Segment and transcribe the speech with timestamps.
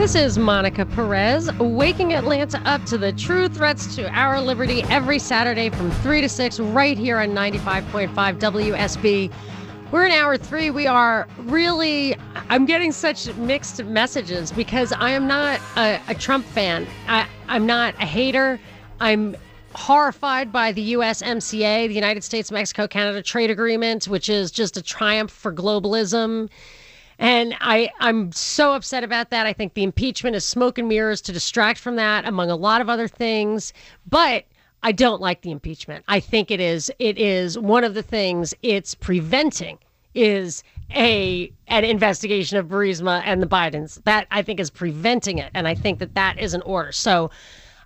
[0.00, 5.18] This is Monica Perez, waking Atlanta up to the true threats to our liberty every
[5.18, 9.30] Saturday from 3 to 6, right here on 95.5 WSB.
[9.92, 10.70] We're in hour three.
[10.70, 12.16] We are really,
[12.48, 16.86] I'm getting such mixed messages because I am not a, a Trump fan.
[17.06, 18.58] I, I'm not a hater.
[19.00, 19.36] I'm
[19.74, 24.82] horrified by the USMCA, the United States Mexico Canada Trade Agreement, which is just a
[24.82, 26.48] triumph for globalism.
[27.20, 29.46] And I, I'm so upset about that.
[29.46, 32.80] I think the impeachment is smoke and mirrors to distract from that, among a lot
[32.80, 33.74] of other things.
[34.08, 34.46] But
[34.82, 36.02] I don't like the impeachment.
[36.08, 39.78] I think it is it is one of the things it's preventing
[40.14, 44.02] is a an investigation of Burisma and the Bidens.
[44.04, 46.90] That I think is preventing it, and I think that that is an order.
[46.90, 47.30] So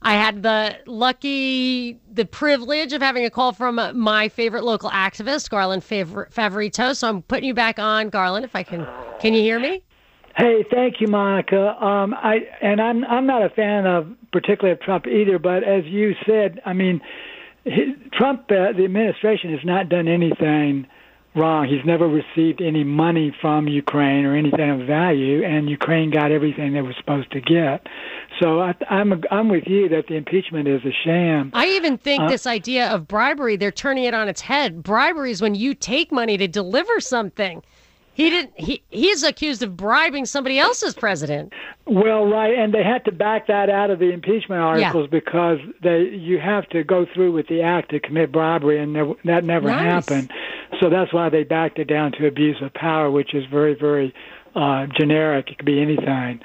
[0.05, 5.49] I had the lucky, the privilege of having a call from my favorite local activist,
[5.49, 6.95] Garland Favorito.
[6.95, 8.45] So I'm putting you back on, Garland.
[8.45, 8.87] If I can,
[9.19, 9.83] can you hear me?
[10.37, 11.83] Hey, thank you, Monica.
[11.83, 15.85] Um, I and I'm I'm not a fan of particularly of Trump either, but as
[15.87, 17.01] you said, I mean,
[18.13, 20.87] Trump, uh, the administration has not done anything
[21.35, 21.69] wrong.
[21.69, 26.73] He's never received any money from Ukraine or anything of value, and Ukraine got everything
[26.73, 27.87] they were supposed to get.
[28.41, 31.51] So I, I'm I'm with you that the impeachment is a sham.
[31.55, 34.83] I even think uh, this idea of bribery, they're turning it on its head.
[34.83, 37.63] Bribery is when you take money to deliver something.
[38.15, 38.53] He didn't.
[38.57, 41.53] He he's accused of bribing somebody else's president.
[41.87, 45.19] Well, right, and they had to back that out of the impeachment articles yeah.
[45.19, 49.43] because they you have to go through with the act to commit bribery, and that
[49.45, 50.07] never nice.
[50.07, 50.31] happened.
[50.81, 54.15] So that's why they backed it down to abuse of power, which is very very
[54.55, 55.51] uh, generic.
[55.51, 56.41] It could be anything.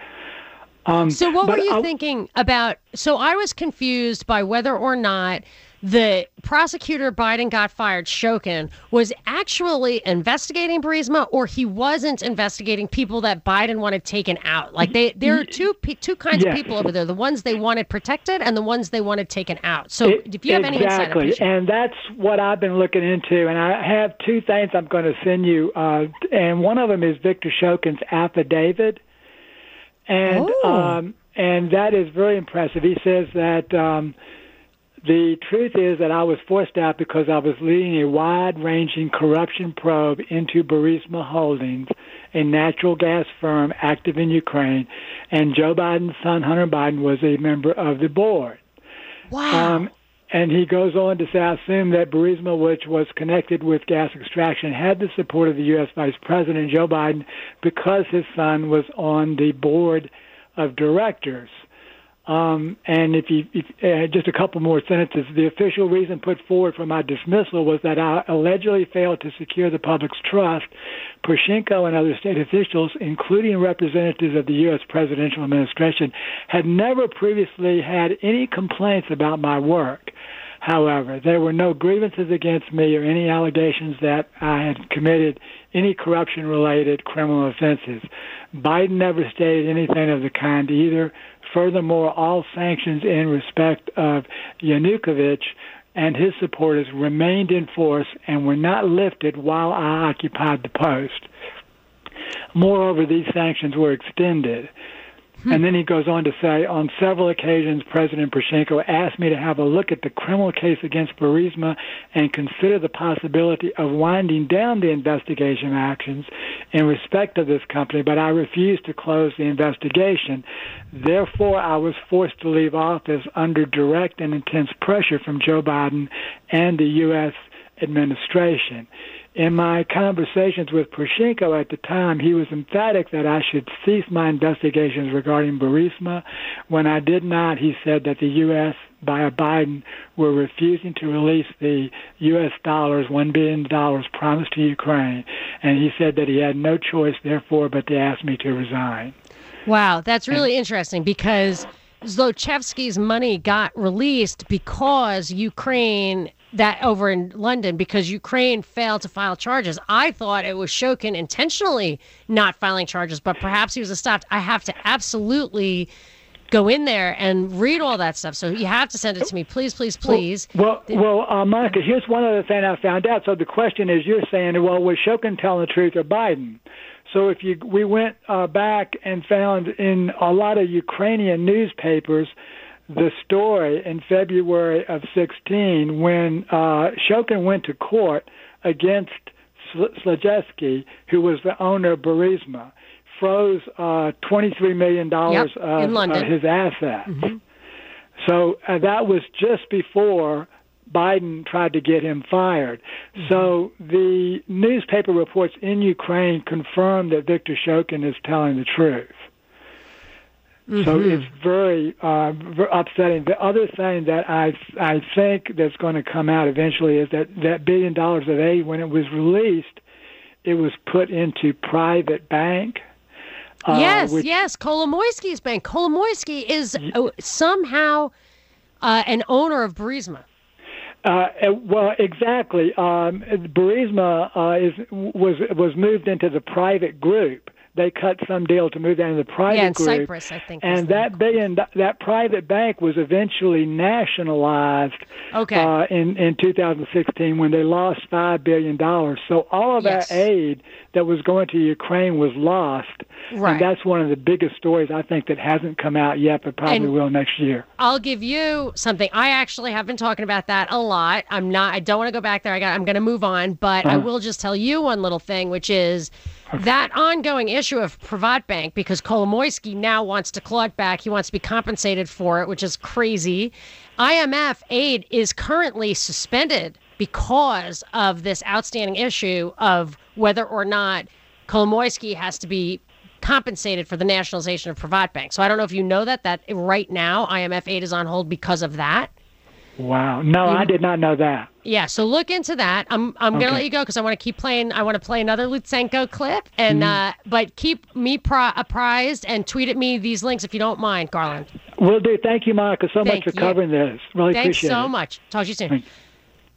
[0.86, 2.78] Um, so what were you I'll, thinking about?
[2.96, 5.44] So I was confused by whether or not
[5.82, 13.22] the prosecutor Biden got fired, Shokin, was actually investigating Burisma, or he wasn't investigating people
[13.22, 14.74] that Biden wanted taken out.
[14.74, 16.52] Like they, there are two two kinds yes.
[16.52, 19.58] of people over there: the ones they wanted protected and the ones they wanted taken
[19.64, 19.92] out.
[19.92, 21.22] So, it, if you have exactly.
[21.22, 23.48] any insight, and that's what I've been looking into.
[23.48, 27.04] And I have two things I'm going to send you, uh, and one of them
[27.04, 29.00] is Victor Shokin's affidavit,
[30.08, 30.70] and oh.
[30.70, 32.84] um, and that is very impressive.
[32.84, 33.74] He says that.
[33.74, 34.16] Um,
[35.06, 39.10] the truth is that I was forced out because I was leading a wide ranging
[39.10, 41.88] corruption probe into Burisma Holdings,
[42.34, 44.88] a natural gas firm active in Ukraine,
[45.32, 48.60] and Joe Biden's son, Hunter Biden, was a member of the board.
[49.32, 49.76] Wow.
[49.76, 49.90] Um,
[50.32, 54.12] and he goes on to say, I assume that Burisma, which was connected with gas
[54.16, 55.90] extraction, had the support of the U.S.
[55.96, 57.26] Vice President Joe Biden
[57.64, 60.12] because his son was on the board
[60.56, 61.50] of directors.
[62.30, 66.38] Um, and if you, if, uh, just a couple more sentences, the official reason put
[66.48, 70.66] forward for my dismissal was that I allegedly failed to secure the public's trust.
[71.26, 74.82] Poroshenko and other state officials, including representatives of the U.S.
[74.88, 76.12] presidential administration,
[76.48, 80.12] had never previously had any complaints about my work.
[80.60, 85.40] However, there were no grievances against me or any allegations that I had committed
[85.74, 88.08] any corruption related criminal offenses.
[88.54, 91.14] Biden never stated anything of the kind either.
[91.54, 94.26] Furthermore, all sanctions in respect of
[94.62, 95.44] Yanukovych
[95.96, 101.28] and his supporters remained in force and were not lifted while I occupied the post.
[102.54, 104.70] Moreover, these sanctions were extended.
[105.44, 105.54] Hmm.
[105.54, 109.38] And then he goes on to say, on several occasions, President Poroshenko asked me to
[109.38, 111.76] have a look at the criminal case against Burisma
[112.14, 116.26] and consider the possibility of winding down the investigation actions
[116.74, 120.44] in respect of this company, but I refused to close the investigation.
[120.92, 126.10] Therefore, I was forced to leave office under direct and intense pressure from Joe Biden
[126.52, 127.34] and the U.S.
[127.82, 128.88] administration
[129.36, 134.06] in my conversations with Poroshenko at the time, he was emphatic that I should cease
[134.10, 136.24] my investigations regarding Burisma.
[136.68, 138.76] When I did not, he said that the U.S.
[139.04, 139.84] by Biden
[140.18, 142.52] were refusing to release the U.S.
[142.64, 143.66] dollars, $1 billion
[144.14, 145.24] promised to Ukraine.
[145.62, 149.14] And he said that he had no choice, therefore, but to ask me to resign.
[149.68, 151.68] Wow, that's really and, interesting because
[152.04, 159.36] Zlochevsky's money got released because Ukraine that over in London because Ukraine failed to file
[159.36, 159.78] charges.
[159.88, 164.26] I thought it was Shokin intentionally not filing charges, but perhaps he was stopped.
[164.32, 165.90] I have to absolutely
[166.50, 168.36] go in there and read all that stuff.
[168.36, 170.48] So you have to send it to me, please, please, please.
[170.56, 173.24] Well, well, uh, Monica, here's one other thing I found out.
[173.26, 176.60] So the question is, you're saying, well, was Shokin telling the truth or Biden?
[177.14, 182.28] So if you, we went uh, back and found in a lot of Ukrainian newspapers
[182.90, 188.30] the story in February of 16 when uh, Shokin went to court
[188.64, 189.12] against
[189.76, 192.72] Zlochevsky, who was the owner of Burisma,
[193.20, 197.10] froze uh, $23 million Yep, of uh, his assets.
[198.28, 200.48] So uh, that was just before
[200.94, 202.82] Biden tried to get him fired.
[203.30, 209.12] So the newspaper reports in Ukraine confirm that Viktor Shokin is telling the truth.
[210.86, 212.34] So it's very, uh,
[212.72, 213.24] upsetting.
[213.26, 217.28] The other thing that I I think that's going to come out eventually is that
[217.42, 219.80] that billion dollars of aid, when it was released,
[220.44, 222.82] it was put into private bank.
[223.66, 224.56] uh, yes, which- yes.
[224.56, 225.64] Kolomoisky's bank.
[225.64, 228.12] Kolomoisky is uh, somehow
[228.82, 230.24] uh, an owner of Burisma.
[231.04, 232.74] Uh, uh, well, exactly.
[232.76, 233.24] Um,
[233.54, 237.50] Burisma uh, is was was moved into the private group.
[237.76, 239.88] They cut some deal to move that into the private Yeah, in group.
[239.88, 240.64] Cyprus, I think.
[240.66, 244.94] and that billion, that private bank was eventually nationalized
[245.34, 245.62] Okay.
[245.62, 249.20] uh, in in 2016 when they lost five billion dollars.
[249.28, 250.10] So all of Yes.
[250.10, 250.64] that aid
[250.94, 252.88] that was going to Ukraine was lost,
[253.34, 253.52] Right.
[253.54, 256.56] and that's one of the biggest stories I think that hasn't come out yet, but
[256.56, 257.66] probably And- will next year.
[257.78, 259.10] I'll give you something.
[259.14, 261.26] I actually have been talking about that a lot.
[261.30, 261.76] I'm not.
[261.76, 262.54] I don't want to go back there.
[262.54, 262.74] I got.
[262.74, 264.00] I'm going to move on, but I Uh-huh.
[264.00, 266.10] will just tell you one little thing, which is
[266.54, 271.02] that ongoing issue of Privat Bank because Kolomoisky now wants to claw it back.
[271.02, 273.52] He wants to be compensated for it, which is crazy.
[274.00, 281.06] IMF aid is currently suspended because of this outstanding issue of whether or not
[281.48, 282.80] Kolomoisky has to be
[283.22, 285.34] compensated for the nationalization of Privat Bank.
[285.34, 288.06] So I don't know if you know that that right now IMF aid is on
[288.06, 289.12] hold because of that.
[289.80, 291.48] Wow, no, I did not know that.
[291.64, 292.86] Yeah, so look into that.
[292.90, 294.74] I'm I'm gonna let you go because I want to keep playing.
[294.74, 299.48] I want to play another Lutsenko clip, and uh, but keep me pro- apprised and
[299.48, 301.46] tweet at me these links if you don't mind, Garland.
[301.80, 302.18] Will do.
[302.22, 303.48] Thank you, Monica, so Thank much for you.
[303.48, 304.02] covering this.
[304.14, 304.84] Really Thanks appreciate so it.
[304.84, 305.22] So much.
[305.30, 305.70] Talk to you soon.
[305.70, 305.88] Thanks.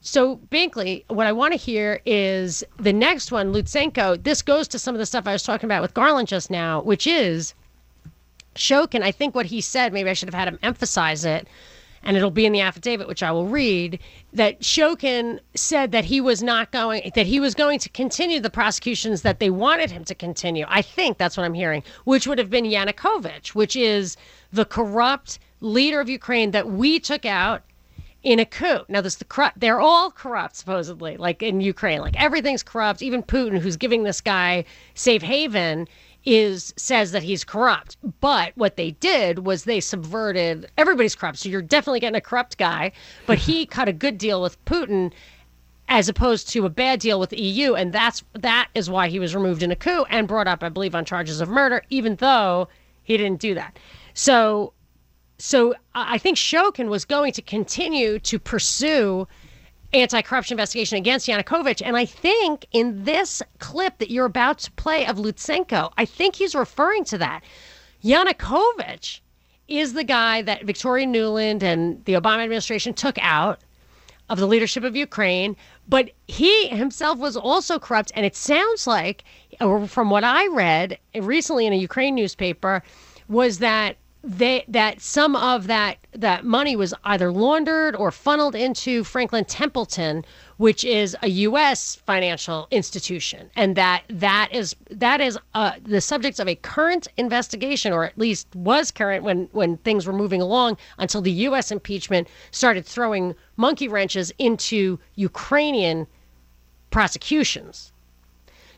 [0.04, 4.20] So, Binkley, what I want to hear is the next one, Lutsenko.
[4.20, 6.82] This goes to some of the stuff I was talking about with Garland just now,
[6.82, 7.54] which is
[8.56, 9.02] Shokin.
[9.02, 11.46] I think what he said, maybe I should have had him emphasize it,
[12.02, 13.98] and it'll be in the affidavit, which I will read,
[14.32, 18.50] that Shokin said that he was not going, that he was going to continue the
[18.50, 20.64] prosecutions that they wanted him to continue.
[20.68, 24.16] I think that's what I'm hearing, which would have been Yanukovych, which is
[24.52, 27.62] the corrupt leader of Ukraine that we took out
[28.22, 28.80] in a coup.
[28.88, 29.58] Now, this the corrupt.
[29.58, 32.00] They're all corrupt, supposedly, like in Ukraine.
[32.00, 33.02] Like everything's corrupt.
[33.02, 34.64] Even Putin, who's giving this guy
[34.94, 35.88] safe haven,
[36.24, 37.96] is says that he's corrupt.
[38.20, 40.70] But what they did was they subverted.
[40.78, 42.92] Everybody's corrupt, so you're definitely getting a corrupt guy.
[43.26, 45.12] But he cut a good deal with Putin.
[45.88, 49.18] As opposed to a bad deal with the EU, and that's that is why he
[49.18, 52.16] was removed in a coup and brought up, I believe, on charges of murder, even
[52.16, 52.68] though
[53.02, 53.78] he didn't do that.
[54.14, 54.72] So
[55.38, 59.26] so I I think Shokin was going to continue to pursue
[59.94, 65.06] anti-corruption investigation against Yanukovych, and I think in this clip that you're about to play
[65.06, 67.42] of Lutsenko, I think he's referring to that.
[68.02, 69.20] Yanukovych
[69.68, 73.60] is the guy that Victoria Nuland and the Obama administration took out
[74.28, 75.56] of the leadership of Ukraine,
[75.88, 78.12] but he himself was also corrupt.
[78.14, 79.24] And it sounds like,
[79.60, 82.82] or from what I read recently in a Ukraine newspaper,
[83.28, 89.02] was that they that some of that that money was either laundered or funneled into
[89.02, 90.24] Franklin Templeton,
[90.58, 91.96] which is a U.S.
[91.96, 97.92] financial institution, and that that is that is uh, the subject of a current investigation,
[97.92, 101.72] or at least was current when when things were moving along until the U.S.
[101.72, 106.06] impeachment started throwing monkey wrenches into Ukrainian
[106.90, 107.92] prosecutions.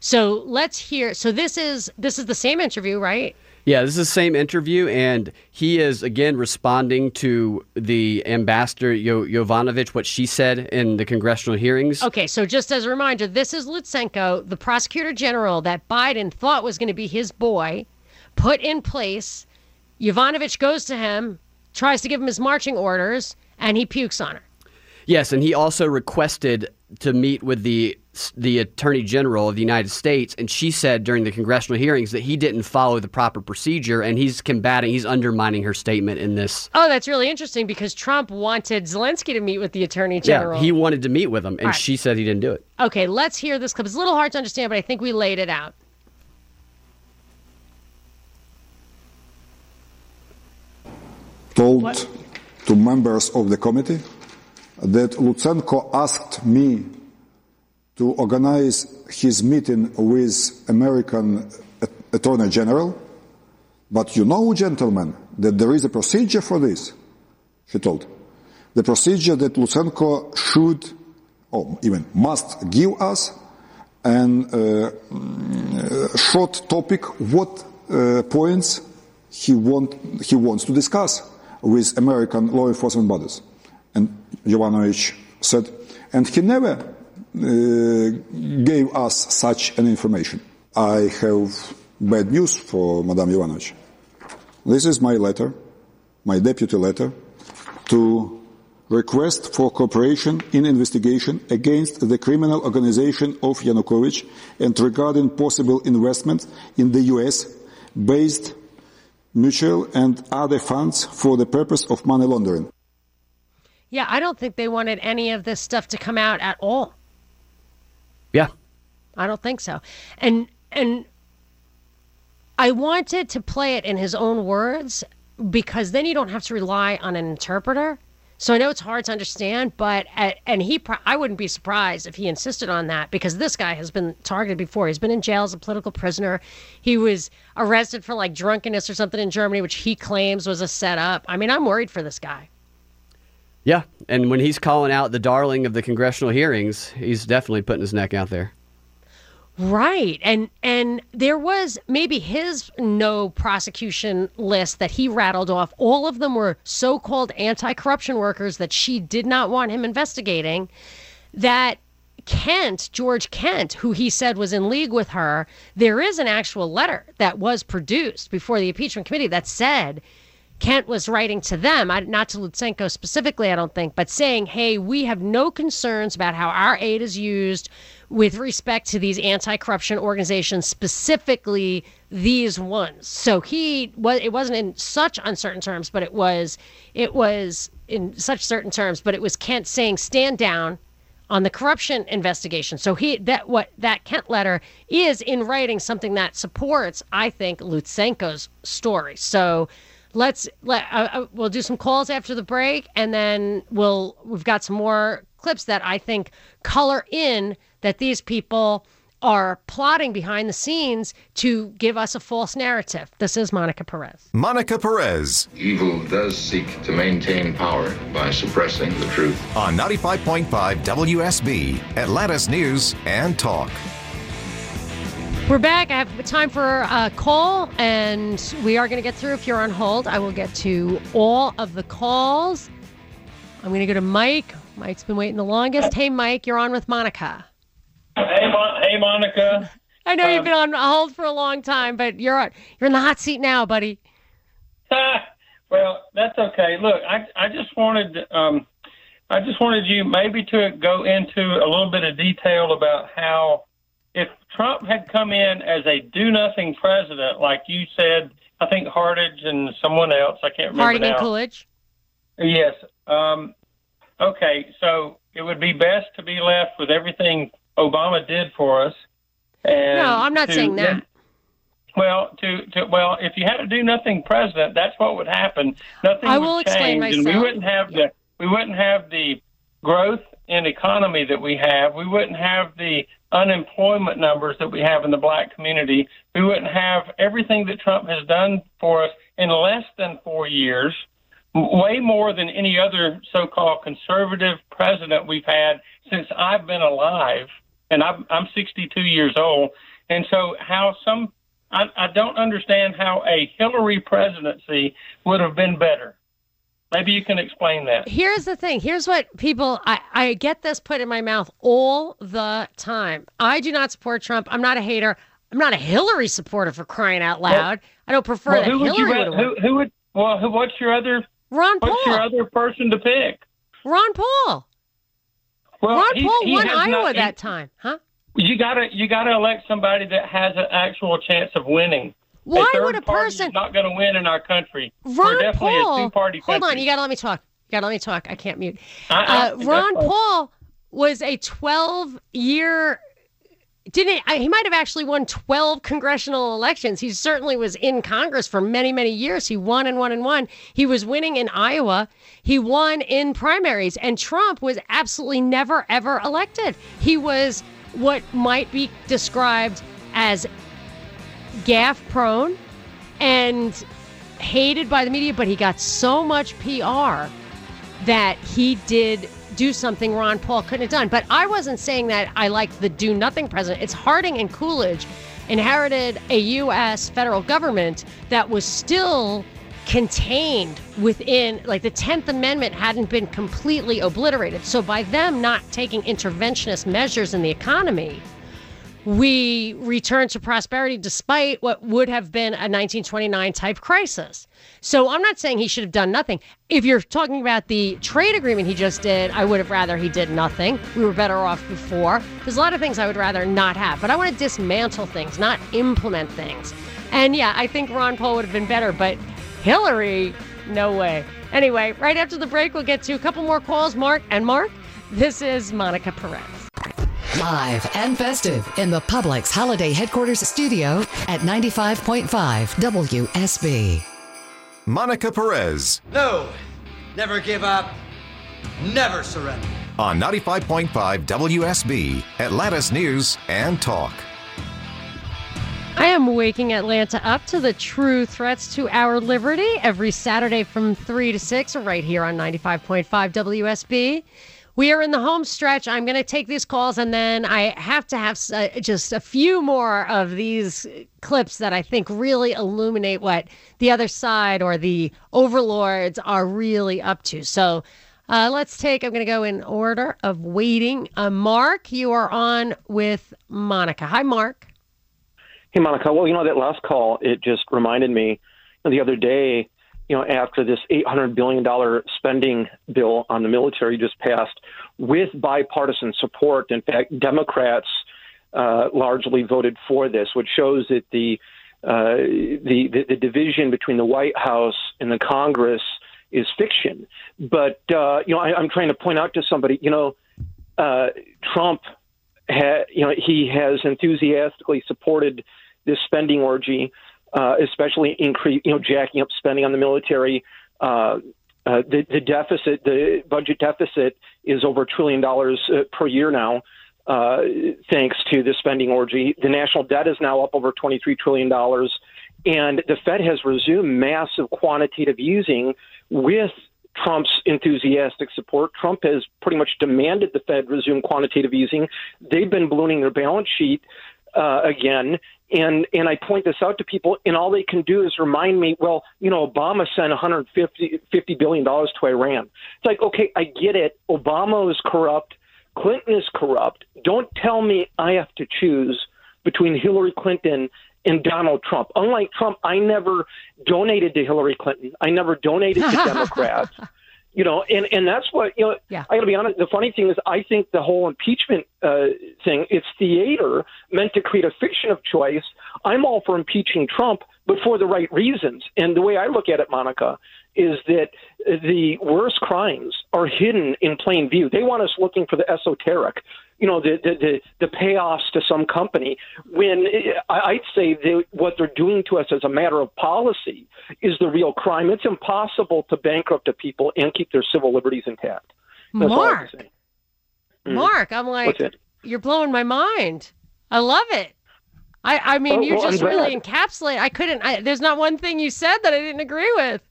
[0.01, 1.13] So let's hear.
[1.13, 3.37] So this is this is the same interview, right?
[3.67, 9.25] Yeah, this is the same interview, and he is again responding to the ambassador Yo-
[9.25, 12.03] Yovanovitch, what she said in the congressional hearings.
[12.03, 16.63] Okay, so just as a reminder, this is Lutsenko, the prosecutor general that Biden thought
[16.63, 17.87] was going to be his boy,
[18.37, 19.47] put in place.
[19.99, 21.39] Yovanovitch goes to him,
[21.73, 24.43] tries to give him his marching orders, and he pukes on her.
[25.07, 26.69] Yes, and he also requested
[27.01, 27.99] to meet with the
[28.37, 32.21] the attorney general of the United States, and she said during the congressional hearings that
[32.21, 36.71] he didn't follow the proper procedure, and he's combating, he's undermining her statement in this.
[36.75, 40.59] Oh, that's really interesting because Trump wanted Zelensky to meet with the attorney general.
[40.59, 41.75] Yeah, he wanted to meet with him, and right.
[41.75, 42.65] she said he didn't do it.
[42.81, 43.87] Okay, let's hear this clip.
[43.87, 45.75] It's a little hard to understand, but I think we laid it out.
[51.55, 52.09] told What?
[52.67, 54.01] to members of the committee
[54.83, 56.85] that Lutsenko asked me
[57.97, 61.49] to organize his meeting with American
[62.13, 63.01] Attorney General.
[63.91, 66.93] But you know, gentlemen, that there is a procedure for this,
[67.67, 68.07] he told.
[68.75, 70.91] The procedure that Lutsenko should,
[71.51, 73.31] or even must give us,
[74.05, 78.81] and uh, mm, short topic, what uh, points
[79.31, 81.23] he, want, he wants to discuss
[81.63, 83.41] with American law enforcement bodies.
[83.95, 85.71] And Yovanovitch said,
[86.13, 86.94] and he never
[87.37, 88.11] Uh,
[88.63, 90.41] gave us such an information.
[90.77, 93.73] I have bad news for Madame Yovanovitch.
[94.65, 95.53] This is my letter,
[96.25, 97.13] my deputy letter,
[97.87, 98.41] to
[98.89, 104.25] request for cooperation in investigation against the criminal organization of Yanukovych
[104.61, 107.47] and regarding possible investments in the US
[107.97, 108.55] based
[109.35, 112.71] mutual and other funds for the purpose of money laundering.
[113.91, 116.95] Yeah, I don't think they wanted any of this stuff to come out at all.
[118.35, 118.49] Yeah.
[119.17, 119.81] I don't think so.
[120.19, 121.07] And and
[122.59, 125.05] I wanted to play it in his own words
[125.51, 127.99] because then you don't have to rely on an interpreter.
[128.39, 131.47] So I know it's hard to understand, but at, and he pro- I wouldn't be
[131.47, 134.89] surprised if he insisted on that because this guy has been targeted before.
[134.89, 136.41] He's been in jail as a political prisoner.
[136.83, 140.69] He was arrested for like drunkenness or something in Germany, which he claims was a
[140.69, 141.25] setup.
[141.29, 142.49] I mean, I'm worried for this guy.
[143.65, 143.83] Yeah.
[144.09, 147.95] And when he's calling out the darling of the congressional hearings, he's definitely putting his
[147.95, 148.53] neck out there.
[149.57, 150.19] Right.
[150.23, 155.73] And and there was maybe his no prosecution list that he rattled off.
[155.79, 160.69] All of them were so-called anti-corruption workers that she did not want him investigating
[161.33, 161.79] that
[162.27, 166.73] Kent, George Kent, who he said was in league with her, there is an actual
[166.73, 170.03] letter that was produced before the impeachment committee that said
[170.61, 174.79] Kent was writing to them, not to Lutsenko specifically, I don't think, but saying, hey,
[174.79, 177.69] we have no concerns about how our aid is used
[178.09, 183.09] with respect to these anti-corruption organizations, specifically these ones.
[183.09, 183.93] So he.
[183.97, 186.57] It wasn't in such uncertain terms, but it was.
[186.95, 190.79] It was in such certain terms, but it was Kent saying, "Stand down."
[191.31, 192.77] on the corruption investigation.
[192.77, 197.61] So he that what that Kent letter is in writing something that supports, I think,
[197.61, 199.17] Lutsenko's story.
[199.17, 199.69] So
[200.15, 204.45] let's let uh, uh, we'll do some calls after the break, and then we'll we've
[204.45, 206.31] got some more clips that I think
[206.63, 208.87] color in that these people
[209.23, 213.11] are plotting behind the scenes to give us a false narrative.
[213.19, 214.29] This is Monica Perez.
[214.35, 219.57] Monica Perez Evil does seek to maintain power by suppressing the truth.
[219.57, 220.45] on 95.5
[220.85, 223.71] WSB, Atlanta's News and Talk.
[225.49, 225.91] We're back.
[225.91, 229.35] I have time for a call, and we are going to get through.
[229.35, 232.71] If you're on hold, I will get to all of the calls.
[233.63, 234.55] I'm going to go to Mike.
[234.77, 235.93] Mike's been waiting the longest.
[235.93, 237.45] Hey, Mike, you're on with Monica.
[238.17, 239.71] Hey, Mon- hey, Monica.
[240.07, 242.87] I know you've Um, been on hold for a long time, but you're on, you're
[242.87, 243.99] in the hot seat now, buddy.
[245.71, 246.79] well, that's okay.
[246.81, 248.67] Look, I I just wanted um,
[249.31, 253.65] I just wanted you maybe to go into a little bit of detail about how
[254.15, 258.31] if Trump had come in as a do nothing president, like you said,
[258.61, 261.09] I think Hardage and someone else, I can't remember Harding now.
[261.11, 261.69] and Coolidge.
[262.39, 262.75] Yes.
[263.07, 263.55] Um,
[264.21, 268.95] okay, so it would be best to be left with everything Obama did for us.
[269.65, 271.05] And No, I'm not to- saying that.
[271.97, 275.77] Well, to, to well, if you had a do nothing president, that's what would happen.
[276.03, 279.41] Nothing I would will explain change, and we wouldn't have the we wouldn't have the
[279.85, 281.95] growth in economy that we have.
[281.95, 286.09] We wouldn't have the unemployment numbers that we have in the black community.
[286.35, 290.95] We wouldn't have everything that Trump has done for us in less than four years,
[291.55, 297.49] way more than any other so-called conservative president we've had since I've been alive,
[297.91, 299.71] and I'm, I'm 62 years old.
[300.09, 301.33] And so, how some
[301.75, 306.15] I, I don't understand how a Hillary presidency would have been better.
[306.95, 308.09] Maybe you can explain that.
[308.09, 308.81] Here's the thing.
[308.81, 313.27] Here's what people I, I get this put in my mouth all the time.
[313.41, 314.47] I do not support Trump.
[314.51, 315.17] I'm not a hater.
[315.51, 317.81] I'm not a Hillary supporter for crying out loud.
[318.07, 320.39] I don't prefer Well, that who would you Hillary would have who, who would well
[320.39, 323.43] who, what's your other Ron what's your other person to pick?
[323.85, 324.69] Ron Paul.
[325.83, 327.99] Well, Ron he- Paul he won Iowa not- that time, huh?
[328.37, 332.15] You gotta you gotta elect somebody that has an actual chance of winning.
[332.45, 334.93] Why a third would a party person- is not going to win in our country?
[335.05, 335.97] We're Ron definitely Paul.
[335.97, 337.43] a two-party Hold on, you got to let me talk.
[337.69, 338.27] You got to let me talk.
[338.31, 338.79] I can't mute.
[339.11, 339.95] I- I Uh, Ron.
[339.95, 340.53] Paul
[340.91, 343.01] was a 12 year
[343.93, 347.01] didn't he, he might have actually won 12 congressional elections.
[347.01, 349.47] He certainly was in Congress for many, many years.
[349.47, 350.49] He won and won and won.
[350.73, 352.09] He was winning in Iowa.
[352.43, 353.97] He won in primaries.
[353.99, 356.75] And Trump was absolutely never, ever elected.
[357.01, 359.83] He was what might be described
[360.15, 360.47] as
[361.65, 362.59] gaffe prone
[363.21, 363.85] and
[364.39, 367.29] hated by the media, but he got so much PR
[368.05, 371.09] that he did do something Ron Paul couldn't have done.
[371.09, 373.83] But I wasn't saying that I liked the do nothing president.
[373.83, 375.07] It's Harding and Coolidge
[375.49, 377.09] inherited a U.S.
[377.11, 379.45] federal government that was still
[379.87, 384.65] contained within, like the 10th Amendment hadn't been completely obliterated.
[384.65, 388.23] So by them not taking interventionist measures in the economy,
[389.05, 394.47] we returned to prosperity despite what would have been a 1929 type crisis.
[394.81, 396.41] So I'm not saying he should have done nothing.
[396.69, 400.09] If you're talking about the trade agreement he just did, I would have rather he
[400.09, 400.79] did nothing.
[400.97, 402.23] We were better off before.
[402.45, 405.07] There's a lot of things I would rather not have, but I want to dismantle
[405.07, 406.73] things, not implement things.
[407.13, 409.17] And yeah, I think Ron Paul would have been better, but
[409.63, 410.35] Hillary,
[410.69, 411.25] no way.
[411.53, 413.95] Anyway, right after the break, we'll get to a couple more calls.
[413.95, 414.71] Mark and Mark,
[415.13, 416.64] this is Monica Perez.
[417.39, 424.03] Live and festive in the Publix Holiday Headquarters studio at 95.5 WSB.
[424.87, 426.49] Monica Perez No,
[427.17, 427.91] never give up,
[428.93, 429.67] never surrender.
[429.99, 434.13] on 95.5 WSB, Atlanta's News and Talk.
[435.97, 440.95] I am waking Atlanta up to the true threats to our liberty every Saturday from
[440.95, 444.23] 3 to 6, right here on 95.5 WSB.
[444.77, 445.87] We are in the home stretch.
[445.87, 449.21] I'm going to take these calls, and then I have to have uh, just a
[449.21, 450.85] few more of these
[451.21, 453.47] clips that I think really illuminate what
[453.79, 457.45] the other side or the overlords are really up to.
[457.45, 457.85] So
[458.29, 461.09] uh, let's take, I'm going to go in order of waiting.
[461.17, 464.07] Uh, Mark, you are on with Monica.
[464.07, 464.67] Hi, Mark.
[465.71, 466.13] Hey, Monica.
[466.13, 468.41] Well, you know, that last call, it just reminded me
[468.85, 469.69] the other day,
[470.09, 471.65] you know, after this $800 billion
[472.17, 474.61] spending bill on the military just passed
[474.99, 476.71] with bipartisan support.
[476.71, 477.89] In fact, Democrats
[478.53, 481.39] uh, largely voted for this, which shows that the,
[481.83, 485.83] uh, the, the, the division between the White House and the Congress
[486.31, 487.07] is fiction.
[487.39, 490.17] But, uh, you know, I, I'm trying to point out to somebody, you know,
[490.77, 491.09] uh,
[491.55, 491.81] Trump,
[492.51, 495.45] ha- you know, he has enthusiastically supported
[495.87, 496.93] this spending orgy,
[497.35, 500.45] uh, especially increase, you know, jacking up spending on the military.
[500.81, 501.19] Uh,
[501.67, 506.31] uh, the, the deficit, the budget deficit, is over a trillion dollars uh, per year
[506.31, 506.63] now,
[507.07, 507.39] uh,
[507.91, 509.35] thanks to the spending orgy.
[509.41, 511.91] The national debt is now up over twenty-three trillion dollars,
[512.45, 515.75] and the Fed has resumed massive quantitative easing
[516.11, 516.51] with
[517.03, 518.73] Trump's enthusiastic support.
[518.81, 521.89] Trump has pretty much demanded the Fed resume quantitative easing.
[522.21, 523.83] They've been ballooning their balance sheet
[524.35, 525.19] uh, again.
[525.55, 528.61] And and I point this out to people, and all they can do is remind
[528.61, 532.51] me, well, you know, Obama sent 150 50 billion dollars to Iran.
[532.79, 533.99] It's like, okay, I get it.
[534.11, 535.35] Obama is corrupt.
[535.77, 536.85] Clinton is corrupt.
[537.05, 539.01] Don't tell me I have to choose
[539.45, 540.69] between Hillary Clinton
[541.05, 541.89] and Donald Trump.
[541.95, 543.27] Unlike Trump, I never
[543.65, 544.93] donated to Hillary Clinton.
[545.01, 546.77] I never donated to Democrats.
[547.35, 548.77] You know, and and that's what you know.
[548.89, 549.05] Yeah.
[549.11, 549.59] I got to be honest.
[549.59, 552.07] The funny thing is, I think the whole impeachment uh,
[552.45, 555.43] thing it's theater meant to create a fiction of choice.
[555.85, 558.65] I'm all for impeaching Trump, but for the right reasons.
[558.77, 560.19] And the way I look at it, Monica,
[560.55, 561.09] is that
[561.47, 564.49] the worst crimes are hidden in plain view.
[564.49, 566.23] They want us looking for the esoteric,
[566.59, 569.17] you know, the the the, the payoffs to some company.
[569.51, 569.87] When
[570.29, 573.67] I- I'd say they, what they're doing to us as a matter of policy
[574.03, 574.91] is the real crime.
[574.91, 578.53] It's impossible to bankrupt a people and keep their civil liberties intact.
[578.93, 579.67] That's all I have Mark.
[580.67, 580.75] Mhm.
[580.75, 581.61] Mark, I'm like,
[582.03, 583.33] you're blowing my mind.
[583.71, 584.33] I love it.
[585.03, 586.99] I, I mean, Oh, you well, just really encapsulate.
[586.99, 587.43] I couldn't.
[587.43, 589.83] I, there's not one thing you said that I didn't agree with,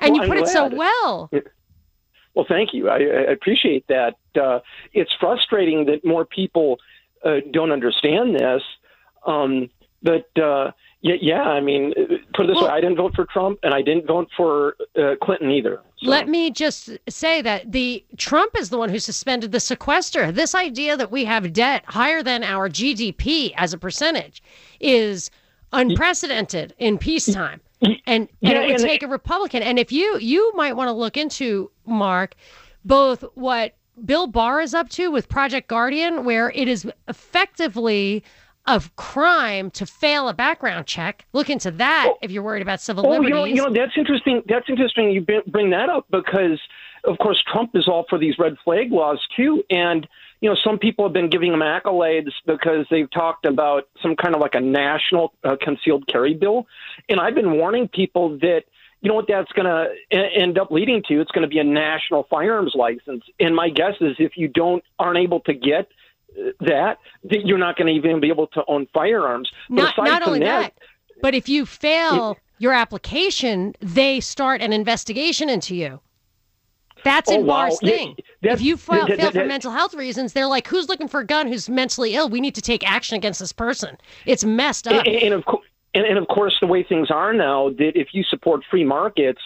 [0.00, 1.30] and Well, you put it so well.
[2.38, 2.88] Well, thank you.
[2.88, 4.14] I, I appreciate that.
[4.40, 4.60] Uh,
[4.92, 6.78] it's frustrating that more people
[7.24, 8.62] uh, don't understand this.
[9.26, 9.68] Um,
[10.04, 10.70] but uh,
[11.00, 11.92] yeah, yeah, I mean,
[12.34, 15.16] put it this way: I didn't vote for Trump, and I didn't vote for uh,
[15.20, 15.82] Clinton either.
[15.96, 20.30] So- Let me just say that the Trump is the one who suspended the sequester.
[20.30, 24.44] This idea that we have debt higher than our GDP as a percentage
[24.78, 25.28] is
[25.72, 27.60] unprecedented in peacetime.
[27.80, 29.62] And and Yeah, it would and- take a Republican.
[29.62, 32.34] And if you you might want to look into Mark,
[32.84, 38.22] both what Bill Barr is up to with Project Guardian, where it is effectively
[38.66, 41.26] a crime to fail a background check.
[41.32, 42.18] Look into that oh.
[42.20, 43.34] if you're worried about civil Oh, you liberties.
[43.34, 44.42] know, you know that's interesting.
[44.46, 45.10] That's interesting.
[45.10, 46.60] You bring that up because,
[47.04, 49.62] of course, Trump is all for these red flag laws too.
[49.70, 50.06] And
[50.40, 54.34] you know, some people have been giving them accolades because they've talked about some kind
[54.34, 56.66] of like a national uh, concealed carry bill.
[57.08, 58.62] And I've been warning people that,
[59.00, 61.20] you know what that's going to end up leading to?
[61.20, 63.24] It's going to be a national firearms license.
[63.38, 65.88] And my guess is if you don't aren't able to get
[66.38, 69.50] uh, that, that you're not going to even be able to own firearms.
[69.68, 74.72] Not, not only that, that, but if you fail it, your application, they start an
[74.72, 76.00] investigation into you.
[77.04, 77.88] That's in oh, Barr's wow.
[77.88, 78.16] thing.
[78.42, 81.26] if you fail, that, fail for mental health reasons, they're like, "Who's looking for a
[81.26, 81.46] gun?
[81.46, 82.28] Who's mentally ill?
[82.28, 85.06] We need to take action against this person." It's messed up.
[85.06, 88.08] And, and of course, and, and, of course, the way things are now, that if
[88.12, 89.40] you support free markets,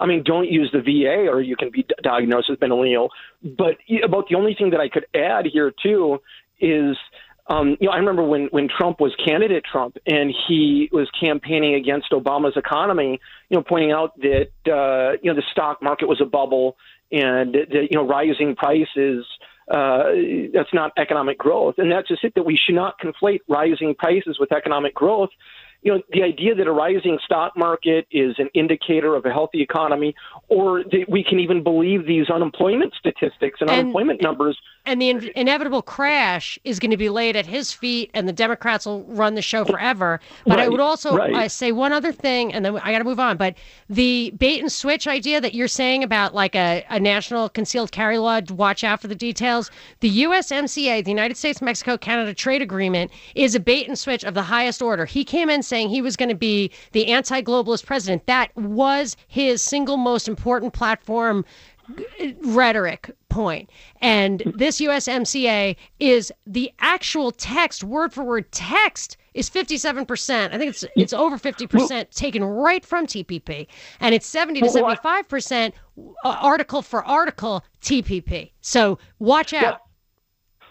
[0.00, 3.10] I mean, don't use the VA, or you can be diagnosed as mentally ill.
[3.42, 6.20] But about the only thing that I could add here too
[6.60, 6.96] is
[7.48, 11.74] um, you know, I remember when when Trump was candidate Trump, and he was campaigning
[11.74, 13.20] against Obama's economy.
[13.48, 16.76] You know, pointing out that uh, you know the stock market was a bubble,
[17.10, 19.26] and that, you know rising prices.
[19.70, 20.04] Uh,
[20.52, 22.34] that's not economic growth, and that's just it.
[22.34, 25.30] That we should not conflate rising prices with economic growth
[25.82, 29.62] you know, the idea that a rising stock market is an indicator of a healthy
[29.62, 30.14] economy,
[30.48, 34.56] or that we can even believe these unemployment statistics and, and unemployment numbers.
[34.84, 38.32] And the in- inevitable crash is going to be laid at his feet, and the
[38.32, 40.20] Democrats will run the show forever.
[40.44, 41.32] But right, I would also right.
[41.32, 43.36] uh, say one other thing, and then I got to move on.
[43.36, 43.54] But
[43.88, 48.18] the bait and switch idea that you're saying about like a, a national concealed carry
[48.18, 49.70] law, watch out for the details.
[50.00, 54.34] The USMCA, the United States Mexico Canada Trade Agreement, is a bait and switch of
[54.34, 55.04] the highest order.
[55.04, 58.26] He came in saying he was going to be the anti globalist president.
[58.26, 61.44] That was his single most important platform
[62.42, 63.70] rhetoric point.
[64.00, 70.52] And this USMCA is the actual text, word for word text is 57%.
[70.52, 73.66] I think it's it's over 50% taken right from TPP
[74.00, 78.52] and it's 70 to 75% uh, article for article TPP.
[78.60, 79.80] So watch out.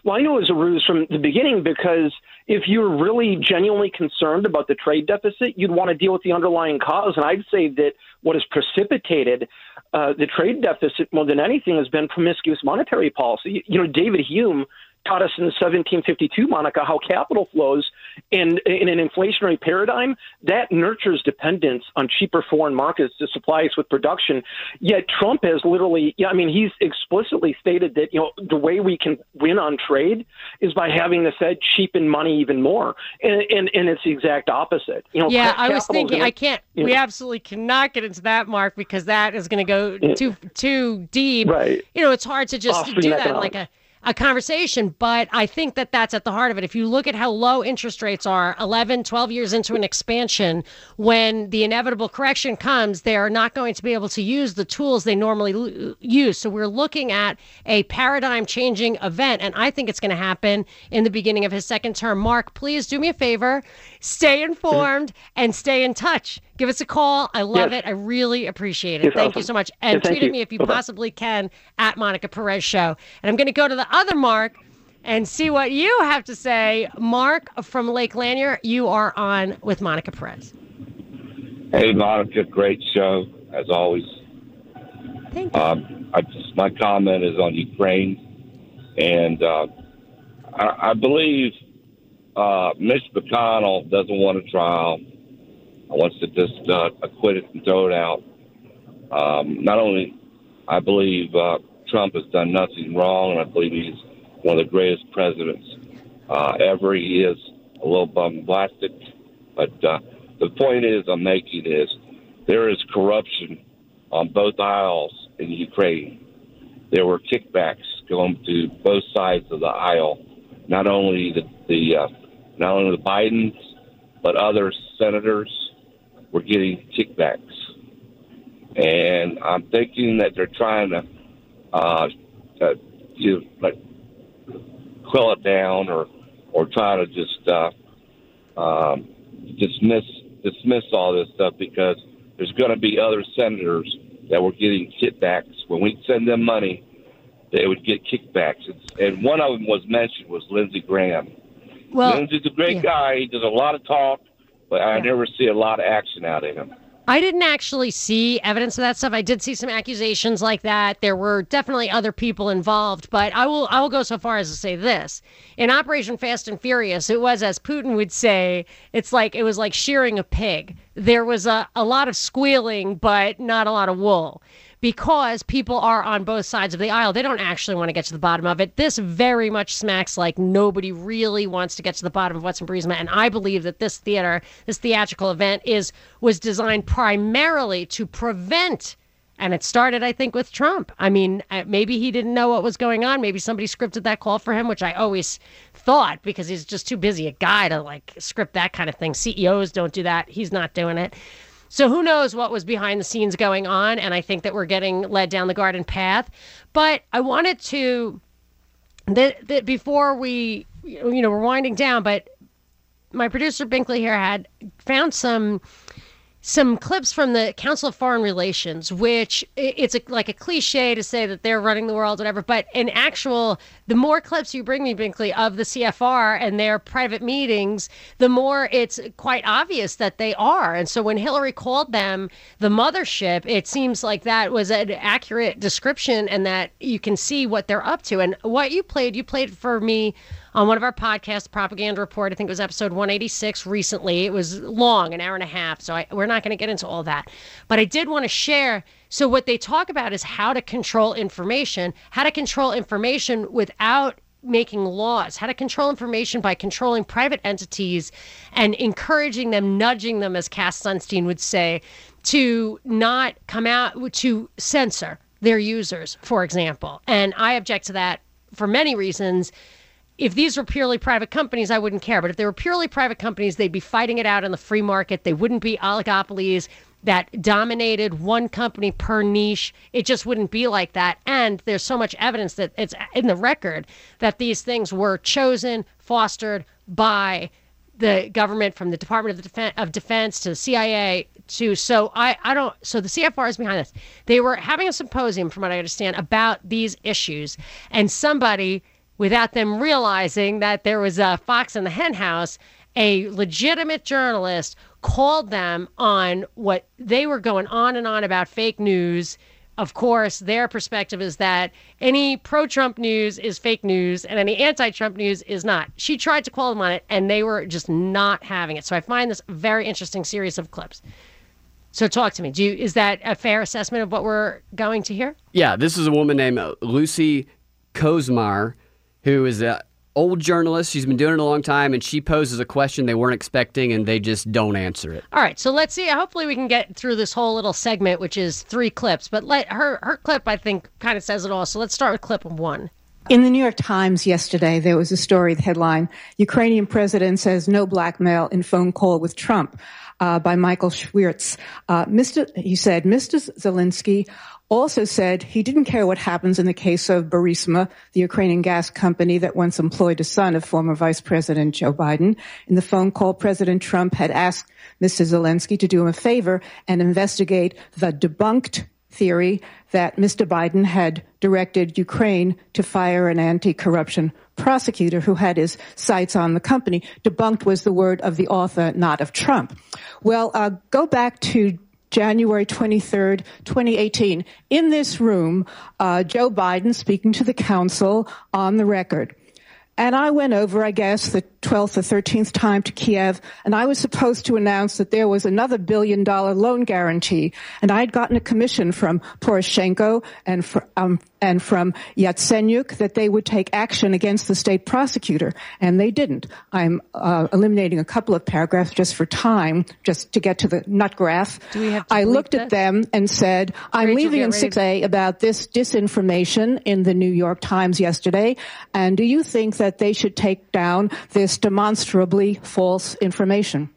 [0.03, 2.11] Well, I know it was a ruse from the beginning because
[2.47, 6.31] if you're really genuinely concerned about the trade deficit, you'd want to deal with the
[6.31, 7.13] underlying cause.
[7.15, 9.47] And I'd say that what has precipitated
[9.93, 13.63] uh, the trade deficit more than anything has been promiscuous monetary policy.
[13.67, 14.65] You know, David Hume
[15.05, 17.89] taught us in the 1752, Monica, how capital flows
[18.31, 23.75] in, in an inflationary paradigm that nurtures dependence on cheaper foreign markets to supply us
[23.77, 24.43] with production.
[24.79, 28.79] Yet Trump has literally, yeah, I mean, he's explicitly stated that you know the way
[28.79, 30.25] we can win on trade
[30.59, 34.49] is by having the Fed cheapen money even more, and and, and it's the exact
[34.49, 35.05] opposite.
[35.13, 36.61] You know, yeah, I was thinking gonna, I can't.
[36.73, 40.13] You know, we absolutely cannot get into that, Mark, because that is going to go
[40.15, 41.47] too too deep.
[41.47, 41.81] Right.
[41.95, 43.67] You know, it's hard to just do that like a
[44.03, 46.63] a conversation, but I think that that's at the heart of it.
[46.63, 50.63] If you look at how low interest rates are 11, 12 years into an expansion,
[50.97, 54.65] when the inevitable correction comes, they are not going to be able to use the
[54.65, 56.39] tools they normally use.
[56.39, 57.37] So we're looking at
[57.67, 61.51] a paradigm changing event, and I think it's going to happen in the beginning of
[61.51, 62.17] his second term.
[62.17, 63.63] Mark, please do me a favor,
[64.01, 67.27] stay informed and stay in touch give us a call.
[67.33, 67.83] I love yes.
[67.83, 67.87] it.
[67.87, 69.07] I really appreciate it.
[69.07, 69.39] It's thank awesome.
[69.39, 69.71] you so much.
[69.81, 70.75] And tweet at me if you Bye-bye.
[70.75, 72.95] possibly can at Monica Perez Show.
[73.23, 74.53] And I'm going to go to the other Mark
[75.03, 76.87] and see what you have to say.
[76.99, 80.53] Mark from Lake Lanier, you are on with Monica Perez.
[81.71, 84.03] Hey, Monica, great show as always.
[85.31, 85.59] Thank you.
[85.59, 89.65] Um, I just, my comment is on Ukraine, and uh,
[90.53, 91.53] I, I believe
[92.35, 94.99] uh, Mitch McConnell doesn't want a trial
[95.91, 98.23] I wants to just uh, acquit it and throw it out.
[99.11, 100.17] Um, not only,
[100.65, 101.57] I believe uh,
[101.89, 104.01] Trump has done nothing wrong, and I believe he's
[104.41, 105.67] one of the greatest presidents
[106.29, 106.93] uh, ever.
[106.93, 107.37] He is
[107.83, 108.93] a little bombastic,
[109.53, 109.99] but uh,
[110.39, 111.89] the point is I'm making is
[112.47, 113.59] there is corruption
[114.13, 116.25] on both aisles in Ukraine.
[116.89, 120.25] There were kickbacks going to both sides of the aisle,
[120.69, 122.07] not only the, the uh,
[122.57, 123.57] not only the Bidens,
[124.21, 125.71] but other senators
[126.31, 127.39] were getting kickbacks.
[128.75, 131.03] And I'm thinking that they're trying to,
[131.73, 132.07] uh,
[132.61, 132.73] uh,
[133.21, 133.77] to like
[135.09, 136.07] quill it down or,
[136.53, 137.71] or try to just uh,
[138.57, 139.07] um,
[139.59, 140.03] dismiss
[140.43, 141.97] dismiss all this stuff because
[142.37, 143.95] there's going to be other senators
[144.29, 145.53] that were getting kickbacks.
[145.67, 146.83] When we send them money,
[147.51, 148.67] they would get kickbacks.
[148.99, 151.27] And one of them was mentioned was Lindsey Graham.
[151.93, 152.81] Well, Lindsey's a great yeah.
[152.81, 153.15] guy.
[153.19, 154.21] He does a lot of talk
[154.71, 155.03] but I yeah.
[155.03, 156.73] never see a lot of action out of him.
[157.07, 159.11] I didn't actually see evidence of that stuff.
[159.11, 161.01] I did see some accusations like that.
[161.01, 164.49] There were definitely other people involved, but I will I will go so far as
[164.49, 165.21] to say this.
[165.57, 169.57] In Operation Fast and Furious, it was as Putin would say, it's like it was
[169.57, 170.77] like shearing a pig.
[170.93, 174.41] There was a, a lot of squealing, but not a lot of wool
[174.81, 177.13] because people are on both sides of the aisle.
[177.13, 178.75] They don't actually want to get to the bottom of it.
[178.75, 182.59] This very much smacks like nobody really wants to get to the bottom of what's
[182.59, 182.95] in Burisma.
[182.95, 188.95] And I believe that this theater, this theatrical event, is was designed primarily to prevent
[189.41, 190.91] and it started, I think, with Trump.
[190.99, 193.21] I mean, uh, maybe he didn't know what was going on.
[193.21, 195.39] Maybe somebody scripted that call for him, which I always
[195.73, 199.15] thought because he's just too busy a guy to like script that kind of thing.
[199.15, 200.29] CEOs don't do that.
[200.29, 201.15] He's not doing it.
[201.73, 203.97] So who knows what was behind the scenes going on?
[203.97, 206.29] And I think that we're getting led down the garden path.
[206.73, 208.19] But I wanted to,
[209.05, 212.27] that, that before we, you know, we're winding down, but
[213.13, 215.61] my producer Binkley here had found some
[216.41, 221.03] some clips from the Council of Foreign Relations, which it's a, like a cliche to
[221.03, 222.41] say that they're running the world, whatever.
[222.41, 226.79] But in actual, the more clips you bring me, Binkley, of the CFR and their
[226.79, 230.73] private meetings, the more it's quite obvious that they are.
[230.73, 235.59] And so when Hillary called them the mothership, it seems like that was an accurate
[235.59, 238.19] description and that you can see what they're up to.
[238.19, 240.15] And what you played, you played for me
[240.53, 242.31] on one of our podcasts, Propaganda Report.
[242.31, 244.25] I think it was episode 186 recently.
[244.25, 245.81] It was long, an hour and a half.
[245.81, 247.29] So I, we're not going to get into all that.
[247.67, 248.83] But I did want to share.
[249.09, 254.19] So, what they talk about is how to control information, how to control information without
[254.43, 258.11] making laws, how to control information by controlling private entities
[258.53, 261.81] and encouraging them, nudging them, as Cass Sunstein would say,
[262.23, 267.01] to not come out, to censor their users, for example.
[267.07, 268.21] And I object to that
[268.53, 269.51] for many reasons
[270.21, 272.21] if these were purely private companies, I wouldn't care.
[272.21, 274.83] But if they were purely private companies, they'd be fighting it out in the free
[274.83, 275.23] market.
[275.23, 276.67] They wouldn't be oligopolies
[277.03, 279.73] that dominated one company per niche.
[279.93, 281.17] It just wouldn't be like that.
[281.25, 283.87] And there's so much evidence that it's in the record
[284.19, 287.49] that these things were chosen, fostered by
[287.97, 292.53] the government from the Department of, of Defense to the CIA to so I, I
[292.53, 293.93] don't so the CFR is behind this.
[294.27, 297.57] They were having a symposium from what I understand about these issues
[297.89, 298.83] and somebody
[299.17, 302.57] without them realizing that there was a fox in the henhouse.
[302.97, 308.79] A legitimate journalist called them on what they were going on and on about fake
[308.79, 309.37] news.
[309.77, 311.71] Of course, their perspective is that
[312.01, 315.89] any pro Trump news is fake news and any anti Trump news is not.
[315.95, 318.85] She tried to call them on it and they were just not having it.
[318.85, 321.01] So I find this very interesting series of clips.
[321.91, 322.51] So talk to me.
[322.51, 325.35] Do you, is that a fair assessment of what we're going to hear?
[325.53, 327.47] Yeah, this is a woman named Lucy
[327.93, 328.73] Komisar
[329.23, 329.79] who is an
[330.15, 330.91] old journalist.
[330.91, 333.91] She's been doing it a long time, and she poses a question they weren't expecting,
[333.93, 335.23] and they just don't answer it.
[335.31, 336.07] All right, so let's see.
[336.07, 339.27] Hopefully, we can get through this whole little segment, which is three clips.
[339.27, 341.65] But let her her clip, I think, kind of says it all.
[341.65, 342.89] So let's start with clip one.
[343.29, 347.67] In the New York Times yesterday, there was a story, the headline Ukrainian president says
[347.67, 349.79] no blackmail in phone call with Trump
[350.21, 351.57] uh, by Michael Schwirtz.
[351.87, 352.49] Uh, Mr.
[352.55, 353.39] He said, Mr.
[353.59, 354.27] Zelensky
[354.71, 358.89] also said he didn't care what happens in the case of Burisma, the Ukrainian gas
[358.89, 362.37] company that once employed a son of former Vice President Joe Biden.
[362.67, 365.25] In the phone call, President Trump had asked Mr.
[365.25, 370.47] Zelensky to do him a favor and investigate the debunked theory that Mr.
[370.47, 376.61] Biden had directed Ukraine to fire an anti-corruption prosecutor who had his sights on the
[376.61, 377.03] company.
[377.25, 379.77] Debunked was the word of the author, not of Trump.
[380.23, 381.77] Well, uh, go back to
[382.11, 384.45] January 23rd, 2018.
[384.69, 385.65] In this room,
[385.99, 389.35] uh, Joe Biden speaking to the council on the record.
[389.97, 393.85] And I went over, I guess, the 12th or 13th time to Kiev, and I
[393.85, 397.53] was supposed to announce that there was another billion dollar loan guarantee.
[397.81, 403.15] And I had gotten a commission from Poroshenko and, for, um, and from Yatsenyuk that
[403.15, 406.47] they would take action against the state prosecutor, and they didn't.
[406.71, 410.83] I'm uh, eliminating a couple of paragraphs just for time, just to get to the
[410.87, 411.59] nut graph.
[412.09, 416.81] I looked at them and said, I'm Rachel, leaving in get 6A about this disinformation
[416.85, 418.55] in the New York Times yesterday,
[418.93, 423.89] and do you think that they should take down this demonstrably false information?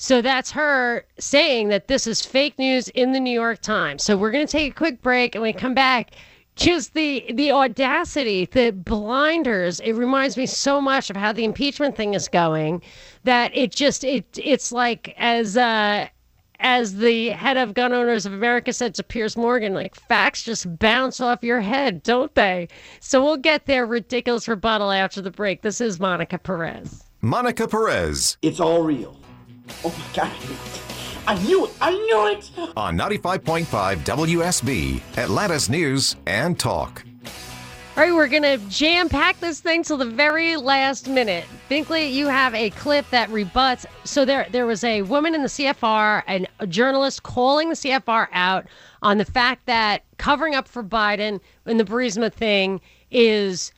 [0.00, 4.04] So that's her saying that this is fake news in the New York Times.
[4.04, 6.12] So we're going to take a quick break and we come back,
[6.54, 9.80] just the the audacity, the blinders.
[9.80, 12.80] It reminds me so much of how the impeachment thing is going
[13.24, 16.06] that it just it it's like as uh
[16.60, 20.78] as the head of Gun Owners of America said to Piers Morgan, like facts just
[20.78, 22.68] bounce off your head, don't they?
[23.00, 25.62] So we'll get their ridiculous rebuttal after the break.
[25.62, 27.02] This is Monica Perez.
[27.20, 29.16] Monica Perez It's all real.
[29.84, 30.32] Oh my God.
[31.26, 31.72] I knew it.
[31.80, 32.50] I knew it.
[32.76, 33.66] on 95.5
[33.98, 37.04] WSB, Atlanta's News and Talk.
[37.98, 41.44] All right, we're going to jam pack this thing till the very last minute.
[41.68, 43.86] Binkley, you have a clip that rebuts.
[44.04, 48.28] So there, there was a woman in the CFR and a journalist calling the CFR
[48.32, 48.66] out
[49.02, 53.72] on the fact that covering up for Biden in the Burisma thing is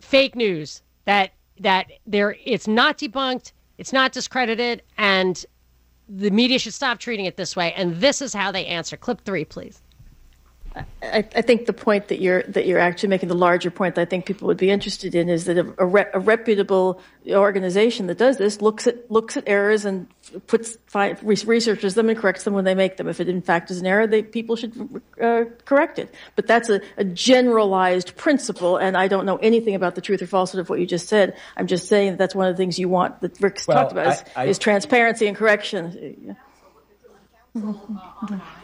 [0.00, 0.82] fake news.
[1.04, 5.44] That that there, it's not debunked, it's not discredited, and
[6.08, 7.72] the media should stop treating it this way.
[7.72, 8.96] And this is how they answer.
[8.96, 9.82] Clip three, please.
[10.76, 14.00] I, I, think the point that you're that you're actually making, the larger point that
[14.02, 18.08] I think people would be interested in, is that a, a, re, a reputable organization
[18.08, 20.08] that does this looks at looks at errors and
[20.48, 20.76] puts
[21.22, 23.06] researches them and corrects them when they make them.
[23.06, 26.12] If it in fact is an error, they, people should uh, correct it.
[26.34, 30.26] But that's a, a, generalized principle, and I don't know anything about the truth or
[30.26, 31.36] falsehood of what you just said.
[31.56, 33.92] I'm just saying that that's one of the things you want that Rick's well, talked
[33.92, 36.36] about is, I, I, is transparency and correction.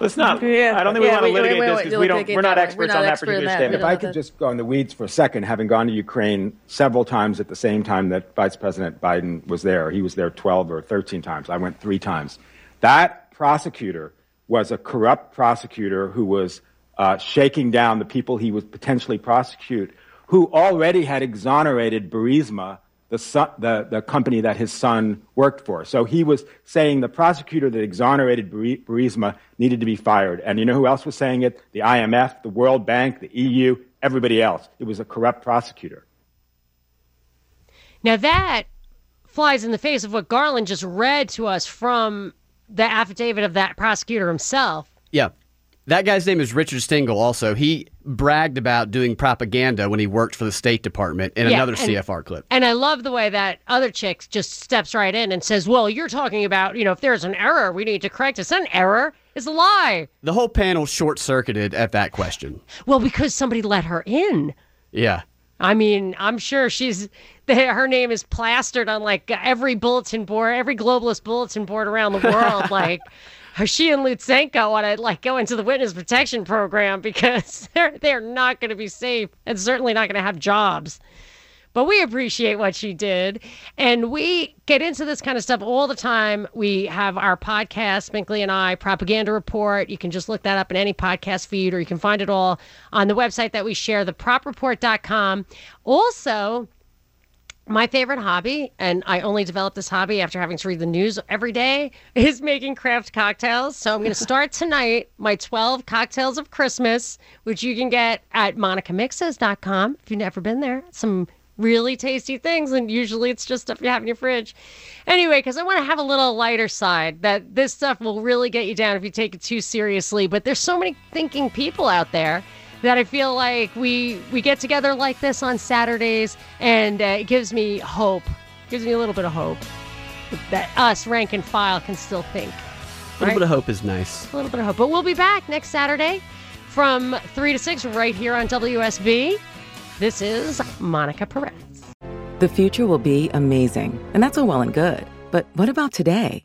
[0.00, 0.42] Let's not.
[0.42, 2.28] Yeah, I don't think we want to litigate this because we don't.
[2.28, 3.74] We're not experts on that particular statement.
[3.76, 6.58] If I could just go in the weeds for a second, having gone to Ukraine
[6.66, 10.28] several times at the same time that Vice President Biden was there, he was there
[10.30, 11.48] 12 or 13 times.
[11.48, 12.40] I went three times.
[12.80, 14.12] That prosecutor
[14.48, 16.60] was a corrupt prosecutor who was
[16.98, 19.94] uh, shaking down the people he would potentially prosecute,
[20.26, 22.78] who already had exonerated Burisma
[23.10, 25.84] the, son, the, the company that his son worked for.
[25.84, 30.40] So he was saying the prosecutor that exonerated Burisma needed to be fired.
[30.40, 31.60] And you know who else was saying it?
[31.72, 34.68] The IMF, the World Bank, the EU, everybody else.
[34.78, 36.06] It was a corrupt prosecutor.
[38.02, 38.64] Now that
[39.26, 42.32] flies in the face of what Garland just read to us from
[42.68, 44.90] the affidavit of that prosecutor himself.
[45.10, 45.30] Yeah.
[45.86, 47.18] That guy's name is Richard Stengel.
[47.18, 51.56] Also, he bragged about doing propaganda when he worked for the State Department in yeah,
[51.56, 52.46] another and, CFR clip.
[52.50, 55.88] And I love the way that other chick just steps right in and says, "Well,
[55.88, 58.42] you're talking about, you know, if there's an error, we need to correct it.
[58.42, 59.14] It's an error.
[59.34, 62.60] It's a lie." The whole panel short circuited at that question.
[62.86, 64.54] Well, because somebody let her in.
[64.92, 65.22] Yeah.
[65.60, 67.08] I mean, I'm sure she's
[67.46, 72.30] her name is plastered on like every bulletin board, every globalist bulletin board around the
[72.30, 73.00] world, like
[73.66, 78.20] she and Lutsenko want to like go into the witness protection program because they're they're
[78.20, 81.00] not going to be safe and certainly not going to have jobs.
[81.72, 83.44] But we appreciate what she did,
[83.78, 86.48] and we get into this kind of stuff all the time.
[86.52, 89.88] We have our podcast, Binkley and I, Propaganda Report.
[89.88, 92.28] You can just look that up in any podcast feed, or you can find it
[92.28, 92.58] all
[92.92, 95.46] on the website that we share, thepropreport.com.
[95.84, 96.66] Also,
[97.66, 101.18] my favorite hobby, and I only developed this hobby after having to read the news
[101.28, 103.76] every day, is making craft cocktails.
[103.76, 108.24] So I'm going to start tonight my 12 cocktails of Christmas, which you can get
[108.32, 110.82] at monicamixes.com if you've never been there.
[110.90, 111.28] Some
[111.60, 114.54] really tasty things, and usually it's just stuff you have in your fridge.
[115.06, 118.50] Anyway, because I want to have a little lighter side that this stuff will really
[118.50, 120.26] get you down if you take it too seriously.
[120.26, 122.42] But there's so many thinking people out there
[122.82, 127.24] that I feel like we we get together like this on Saturdays, and uh, it
[127.24, 128.22] gives me hope.
[128.68, 129.58] Gives me a little bit of hope
[130.50, 132.52] that us rank and file can still think.
[132.52, 134.32] A little bit of hope is nice.
[134.32, 136.22] A little bit of hope, but we'll be back next Saturday
[136.68, 139.38] from three to six right here on WSB.
[139.98, 141.52] This is Monica Perez.
[142.38, 145.04] The future will be amazing, and that's all well and good.
[145.30, 146.44] But what about today?